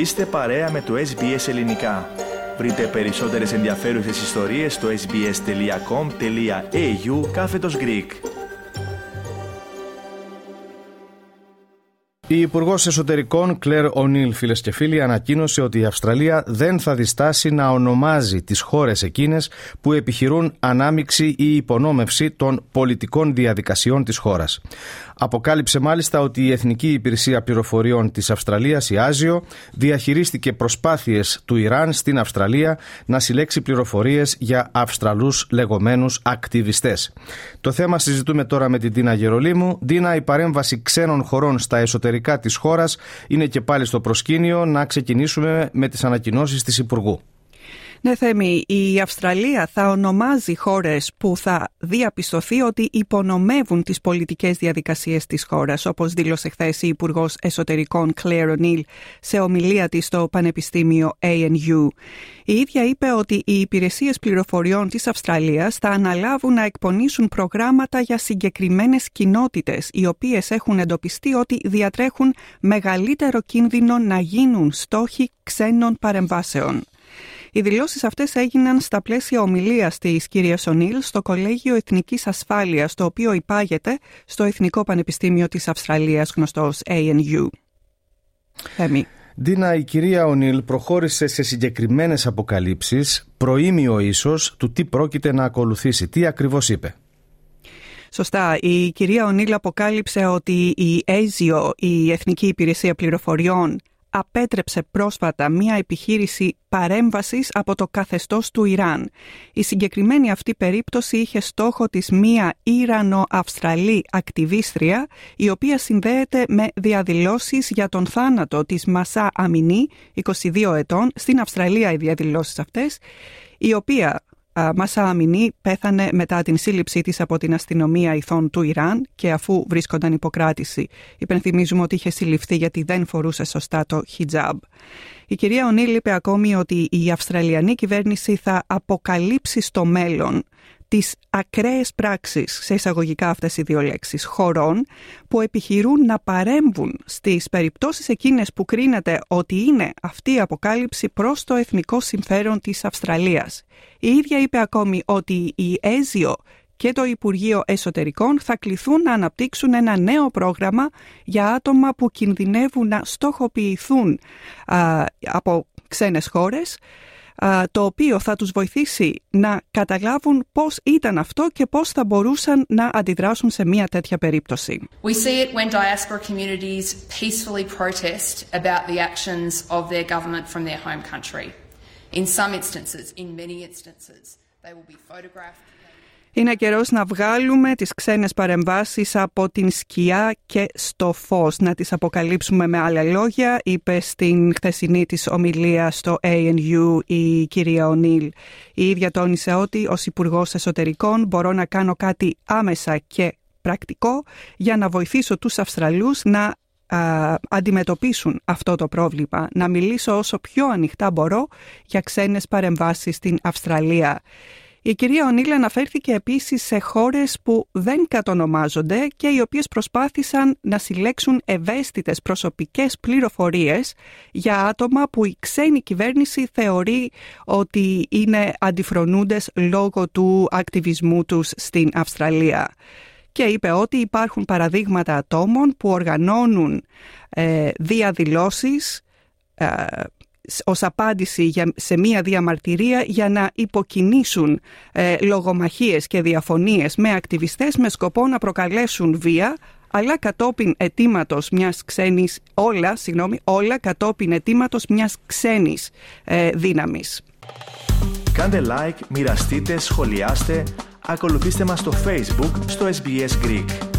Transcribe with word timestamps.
Είστε 0.00 0.26
παρέα 0.26 0.70
με 0.70 0.80
το 0.80 0.94
SBS 0.94 1.48
Ελληνικά. 1.48 2.08
Βρείτε 2.58 2.86
περισσότερες 2.86 3.52
ενδιαφέρουσες 3.52 4.22
ιστορίες 4.22 4.74
στο 4.74 4.88
sbs.com.au 4.88 5.30
κάθετος 7.32 7.76
Greek. 7.76 8.30
Η 12.32 12.40
Υπουργός 12.40 12.86
Εσωτερικών 12.86 13.58
Κλέρ 13.58 13.84
Ονίλ, 13.92 14.32
φίλες 14.32 14.60
και 14.60 14.72
φίλοι, 14.72 15.02
ανακοίνωσε 15.02 15.60
ότι 15.60 15.78
η 15.78 15.84
Αυστραλία 15.84 16.44
δεν 16.46 16.80
θα 16.80 16.94
διστάσει 16.94 17.50
να 17.50 17.70
ονομάζει 17.70 18.42
τις 18.42 18.60
χώρες 18.60 19.02
εκείνες 19.02 19.50
που 19.80 19.92
επιχειρούν 19.92 20.52
ανάμιξη 20.58 21.34
ή 21.38 21.56
υπονόμευση 21.56 22.30
των 22.30 22.64
πολιτικών 22.72 23.34
διαδικασιών 23.34 24.04
της 24.04 24.16
χώρας. 24.16 24.60
Αποκάλυψε 25.22 25.78
μάλιστα 25.78 26.20
ότι 26.20 26.46
η 26.46 26.52
Εθνική 26.52 26.92
Υπηρεσία 26.92 27.42
Πληροφοριών 27.42 28.10
της 28.10 28.30
Αυστραλίας, 28.30 28.90
η 28.90 28.98
Άζιο, 28.98 29.42
διαχειρίστηκε 29.72 30.52
προσπάθειες 30.52 31.42
του 31.44 31.56
Ιράν 31.56 31.92
στην 31.92 32.18
Αυστραλία 32.18 32.78
να 33.06 33.20
συλλέξει 33.20 33.60
πληροφορίες 33.60 34.36
για 34.38 34.68
Αυστραλούς 34.72 35.46
λεγόμενους 35.50 36.20
ακτιβιστές. 36.22 37.12
Το 37.60 37.72
θέμα 37.72 37.98
συζητούμε 37.98 38.44
τώρα 38.44 38.68
με 38.68 38.78
την 38.78 38.92
Τίνα 38.92 39.14
Γερολίμου. 39.14 39.78
Τίνα, 39.86 40.14
η 40.14 40.22
παρέμβαση 40.22 40.82
ξένων 40.82 41.24
χωρών 41.24 41.58
στα 41.58 41.78
εσωτερικά 41.78 42.38
της 42.38 42.56
χώρας 42.56 42.96
είναι 43.28 43.46
και 43.46 43.60
πάλι 43.60 43.84
στο 43.84 44.00
προσκήνιο. 44.00 44.64
Να 44.64 44.84
ξεκινήσουμε 44.84 45.68
με 45.72 45.88
τις 45.88 46.04
ανακοινώσεις 46.04 46.62
της 46.62 46.78
Υπουργού. 46.78 47.20
Ναι, 48.02 48.14
Θέμη, 48.14 48.62
η 48.66 49.00
Αυστραλία 49.00 49.68
θα 49.72 49.90
ονομάζει 49.90 50.56
χώρες 50.56 51.10
που 51.16 51.36
θα 51.36 51.68
διαπιστωθεί 51.78 52.60
ότι 52.60 52.88
υπονομεύουν 52.92 53.82
τις 53.82 54.00
πολιτικές 54.00 54.56
διαδικασίες 54.56 55.26
της 55.26 55.44
χώρας, 55.44 55.86
όπως 55.86 56.12
δήλωσε 56.12 56.48
χθες 56.48 56.82
η 56.82 56.88
Υπουργός 56.88 57.36
Εσωτερικών 57.40 58.12
Claire 58.22 58.56
O'Neill 58.58 58.80
σε 59.20 59.38
ομιλία 59.38 59.88
της 59.88 60.06
στο 60.06 60.28
Πανεπιστήμιο 60.32 61.10
ANU. 61.20 61.88
Η 62.44 62.54
ίδια 62.54 62.84
είπε 62.84 63.12
ότι 63.12 63.42
οι 63.46 63.60
υπηρεσίες 63.60 64.18
πληροφοριών 64.18 64.88
της 64.88 65.06
Αυστραλίας 65.06 65.76
θα 65.76 65.88
αναλάβουν 65.88 66.52
να 66.52 66.64
εκπονήσουν 66.64 67.28
προγράμματα 67.28 68.00
για 68.00 68.18
συγκεκριμένες 68.18 69.08
κοινότητες, 69.12 69.88
οι 69.92 70.06
οποίες 70.06 70.50
έχουν 70.50 70.78
εντοπιστεί 70.78 71.34
ότι 71.34 71.60
διατρέχουν 71.64 72.34
μεγαλύτερο 72.60 73.40
κίνδυνο 73.40 73.98
να 73.98 74.20
γίνουν 74.20 74.72
στόχοι 74.72 75.30
ξένων 75.42 75.96
παρεμβάσεων. 76.00 76.84
Οι 77.52 77.60
δηλώσεις 77.60 78.04
αυτές 78.04 78.34
έγιναν 78.34 78.80
στα 78.80 79.02
πλαίσια 79.02 79.40
ομιλίας 79.42 79.98
της 79.98 80.28
κυρίας 80.28 80.66
Ονίλ 80.66 81.02
στο 81.02 81.22
Κολέγιο 81.22 81.74
Εθνικής 81.74 82.26
Ασφάλειας, 82.26 82.94
το 82.94 83.04
οποίο 83.04 83.32
υπάγεται 83.32 83.98
στο 84.24 84.44
Εθνικό 84.44 84.82
Πανεπιστήμιο 84.82 85.48
της 85.48 85.68
Αυστραλίας, 85.68 86.32
γνωστός 86.36 86.80
ω 86.80 86.82
ANU. 86.90 87.46
Θέμη. 88.76 89.06
Ντίνα, 89.42 89.74
η 89.74 89.84
κυρία 89.84 90.26
Ονίλ 90.26 90.62
προχώρησε 90.62 91.26
σε 91.26 91.42
συγκεκριμένες 91.42 92.26
αποκαλύψεις, 92.26 93.28
προήμιο 93.36 93.98
ίσως, 93.98 94.56
του 94.56 94.72
τι 94.72 94.84
πρόκειται 94.84 95.32
να 95.32 95.44
ακολουθήσει. 95.44 96.08
Τι 96.08 96.26
ακριβώς 96.26 96.68
είπε; 96.68 96.94
Σωστά. 98.12 98.58
Η 98.60 98.90
κυρία 98.92 99.26
Ονίλ 99.26 99.52
αποκάλυψε 99.52 100.26
ότι 100.26 100.68
η 100.76 101.04
ASIO, 101.06 101.70
η 101.76 102.12
Εθνική 102.12 102.46
Υπηρεσία 102.46 102.94
Πληροφοριών, 102.94 103.78
απέτρεψε 104.10 104.82
πρόσφατα 104.90 105.48
μία 105.48 105.74
επιχείρηση 105.74 106.56
παρέμβασης 106.68 107.48
από 107.52 107.74
το 107.74 107.88
καθεστώς 107.88 108.50
του 108.50 108.64
Ιράν. 108.64 109.10
Η 109.52 109.62
συγκεκριμένη 109.62 110.30
αυτή 110.30 110.54
περίπτωση 110.54 111.16
είχε 111.16 111.40
στόχο 111.40 111.88
της 111.88 112.10
μία 112.10 112.54
Ιρανο-Αυστραλή 112.62 114.04
ακτιβίστρια, 114.10 115.06
η 115.36 115.50
οποία 115.50 115.78
συνδέεται 115.78 116.44
με 116.48 116.68
διαδηλώσεις 116.74 117.70
για 117.70 117.88
τον 117.88 118.06
θάνατο 118.06 118.64
της 118.64 118.84
Μασά 118.84 119.30
Αμινή, 119.34 119.86
22 120.14 120.74
ετών, 120.76 121.10
στην 121.14 121.40
Αυστραλία 121.40 121.92
οι 121.92 121.96
διαδηλώσεις 121.96 122.58
αυτές, 122.58 122.98
η 123.58 123.74
οποία 123.74 124.20
Μάσα 124.52 125.08
Αμινή 125.08 125.52
πέθανε 125.60 126.08
μετά 126.12 126.42
την 126.42 126.56
σύλληψή 126.56 127.00
της 127.00 127.20
από 127.20 127.38
την 127.38 127.54
αστυνομία 127.54 128.14
ηθών 128.14 128.50
του 128.50 128.62
Ιράν 128.62 129.06
και 129.14 129.32
αφού 129.32 129.64
βρίσκονταν 129.68 130.12
υποκράτηση. 130.12 130.86
Υπενθυμίζουμε 131.18 131.82
ότι 131.82 131.94
είχε 131.94 132.10
συλληφθεί 132.10 132.56
γιατί 132.56 132.82
δεν 132.82 133.06
φορούσε 133.06 133.44
σωστά 133.44 133.84
το 133.86 134.02
χιτζάμπ. 134.08 134.58
Η 135.26 135.34
κυρία 135.34 135.66
Ονίλ 135.66 135.94
είπε 135.94 136.12
ακόμη 136.12 136.54
ότι 136.54 136.88
η 136.90 137.10
Αυστραλιανή 137.10 137.74
κυβέρνηση 137.74 138.36
θα 138.36 138.62
αποκαλύψει 138.66 139.60
στο 139.60 139.84
μέλλον 139.84 140.44
τις 140.90 141.14
ακραίες 141.30 141.94
πράξεις, 141.94 142.60
σε 142.62 142.74
εισαγωγικά 142.74 143.28
αυτές 143.28 143.56
οι 143.56 143.62
δύο 143.62 143.82
λέξεις, 143.82 144.24
χωρών 144.24 144.86
που 145.28 145.40
επιχειρούν 145.40 146.04
να 146.04 146.18
παρέμβουν 146.18 146.98
στις 147.04 147.48
περιπτώσεις 147.48 148.08
εκείνες 148.08 148.52
που 148.52 148.64
κρίνεται 148.64 149.18
ότι 149.26 149.60
είναι 149.60 149.90
αυτή 150.02 150.32
η 150.32 150.40
αποκάλυψη 150.40 151.08
προς 151.08 151.44
το 151.44 151.54
εθνικό 151.54 152.00
συμφέρον 152.00 152.60
της 152.60 152.84
Αυστραλίας. 152.84 153.62
Η 154.00 154.08
ίδια 154.08 154.40
είπε 154.40 154.58
ακόμη 154.58 155.02
ότι 155.04 155.52
η 155.56 155.78
ΕΖΙΟ 155.82 156.36
και 156.76 156.92
το 156.92 157.04
Υπουργείο 157.04 157.62
Εσωτερικών 157.66 158.40
θα 158.40 158.56
κληθούν 158.56 159.02
να 159.02 159.12
αναπτύξουν 159.12 159.74
ένα 159.74 159.98
νέο 159.98 160.30
πρόγραμμα 160.30 160.88
για 161.24 161.46
άτομα 161.46 161.94
που 161.94 162.10
κινδυνεύουν 162.10 162.88
να 162.88 163.00
στοχοποιηθούν 163.04 164.20
από 165.24 165.66
ξένες 165.88 166.28
χώρες 166.28 166.78
το 167.70 167.84
οποίο 167.84 168.18
θα 168.18 168.36
τους 168.36 168.50
βοηθήσει 168.50 169.22
να 169.30 169.60
καταλάβουν 169.70 170.46
πώς 170.52 170.78
ήταν 170.82 171.18
αυτό 171.18 171.48
και 171.52 171.66
πώς 171.66 171.90
θα 171.90 172.04
μπορούσαν 172.04 172.64
να 172.68 172.90
αντιδράσουν 172.92 173.50
σε 173.50 173.64
μια 173.66 173.86
τέτοια 173.86 174.18
περίπτωση. 174.18 174.88
We 175.02 175.14
see 175.14 175.44
it 175.44 175.52
when 175.52 175.68
diaspora 175.70 176.18
communities 176.18 176.94
peacefully 177.20 177.64
protest 177.64 178.34
about 178.52 178.82
the 178.86 178.98
actions 179.10 179.64
of 179.68 179.88
their 179.88 180.04
government 180.14 180.48
from 180.48 180.64
their 180.64 180.80
home 180.88 181.02
country. 181.12 181.52
In 182.12 182.26
some 182.26 182.52
instances, 182.60 183.12
in 183.22 183.28
many 183.42 183.56
instances, 183.68 184.24
they 184.64 184.72
will 184.76 184.88
be 184.94 184.98
photographed. 185.10 185.62
Είναι 186.32 186.54
καιρός 186.54 186.90
να 186.90 187.04
βγάλουμε 187.04 187.74
τις 187.74 187.94
ξένες 187.94 188.32
παρεμβάσεις 188.32 189.16
από 189.16 189.50
την 189.50 189.70
σκιά 189.70 190.36
και 190.46 190.66
στο 190.74 191.12
φως. 191.12 191.58
Να 191.58 191.74
τις 191.74 191.92
αποκαλύψουμε 191.92 192.66
με 192.66 192.78
άλλα 192.78 193.02
λόγια, 193.02 193.60
είπε 193.64 194.00
στην 194.00 194.54
χθεσινή 194.54 195.06
της 195.06 195.26
ομιλία 195.26 195.90
στο 195.90 196.18
ANU 196.22 196.98
η 197.06 197.46
κυρία 197.46 197.88
Ονίλ. 197.88 198.30
Η 198.74 198.88
ίδια 198.88 199.10
τόνισε 199.10 199.54
ότι 199.54 199.86
ως 199.86 200.06
υπουργός 200.06 200.54
Εσωτερικών 200.54 201.26
μπορώ 201.26 201.52
να 201.52 201.64
κάνω 201.64 201.96
κάτι 201.96 202.36
άμεσα 202.44 202.98
και 203.06 203.36
πρακτικό 203.60 204.22
για 204.56 204.76
να 204.76 204.88
βοηθήσω 204.88 205.38
τους 205.38 205.58
Αυστραλούς 205.58 206.22
να 206.24 206.54
αντιμετωπίσουν 207.48 208.40
αυτό 208.44 208.74
το 208.74 208.88
πρόβλημα. 208.88 209.48
Να 209.54 209.68
μιλήσω 209.68 210.18
όσο 210.18 210.38
πιο 210.38 210.68
ανοιχτά 210.68 211.10
μπορώ 211.10 211.46
για 211.86 212.00
ξένες 212.00 212.48
παρεμβάσεις 212.48 213.16
στην 213.16 213.38
Αυστραλία. 213.42 214.20
Η 214.82 214.94
κυρία 214.94 215.26
Ονίλα 215.26 215.54
αναφέρθηκε 215.54 216.12
επίσης 216.12 216.62
σε 216.62 216.78
χώρες 216.78 217.36
που 217.42 217.68
δεν 217.70 218.06
κατονομάζονται 218.08 219.06
και 219.16 219.28
οι 219.28 219.40
οποίες 219.40 219.68
προσπάθησαν 219.68 220.58
να 220.60 220.78
συλλέξουν 220.78 221.42
ευαίσθητες 221.44 222.22
προσωπικές 222.22 222.98
πληροφορίες 223.00 223.94
για 224.30 224.64
άτομα 224.64 225.08
που 225.08 225.24
η 225.24 225.36
ξένη 225.38 225.82
κυβέρνηση 225.82 226.48
θεωρεί 226.52 227.10
ότι 227.44 228.06
είναι 228.10 228.52
αντιφρονούντες 228.60 229.50
λόγω 229.54 230.08
του 230.08 230.48
ακτιβισμού 230.50 231.24
τους 231.24 231.50
στην 231.56 231.88
Αυστραλία. 231.94 232.74
Και 233.32 233.42
είπε 233.42 233.70
ότι 233.70 233.96
υπάρχουν 233.96 234.44
παραδείγματα 234.44 235.16
ατόμων 235.16 235.74
που 235.76 235.88
οργανώνουν 235.88 236.84
ε, 237.28 237.70
διαδηλώσεις 237.78 239.00
ε, 239.54 239.66
ως 240.64 240.82
απάντηση 240.82 241.52
σε 241.76 241.98
μία 241.98 242.22
διαμαρτυρία 242.22 243.02
για 243.06 243.28
να 243.28 243.50
υποκινήσουν 243.54 244.60
ε, 244.92 245.16
λογομαχίες 245.20 246.06
και 246.06 246.22
διαφωνίες 246.22 246.96
με 246.96 247.12
ακτιβιστές 247.12 247.76
με 247.76 247.88
σκοπό 247.88 248.26
να 248.26 248.38
προκαλέσουν 248.38 249.18
βία 249.20 249.56
αλλά 249.90 250.18
κατόπιν 250.18 250.74
αιτήματος 250.76 251.50
μιας 251.50 251.84
ξένης, 251.84 252.38
όλα, 252.54 252.96
συγγνώμη, 252.96 253.40
όλα 253.44 253.78
κατόπιν 253.78 254.32
αιτήματος 254.32 254.84
μιας 254.88 255.16
ξένης 255.26 255.90
ε, 256.24 256.50
δύναμης. 256.50 257.22
Κάντε 258.32 258.62
like, 258.66 258.98
μοιραστείτε, 259.08 259.78
σχολιάστε, 259.78 260.62
ακολουθήστε 261.06 261.64
μας 261.64 261.78
στο 261.78 261.92
Facebook, 262.06 262.50
στο 262.66 262.86
SBS 262.86 263.46
Greek. 263.46 263.89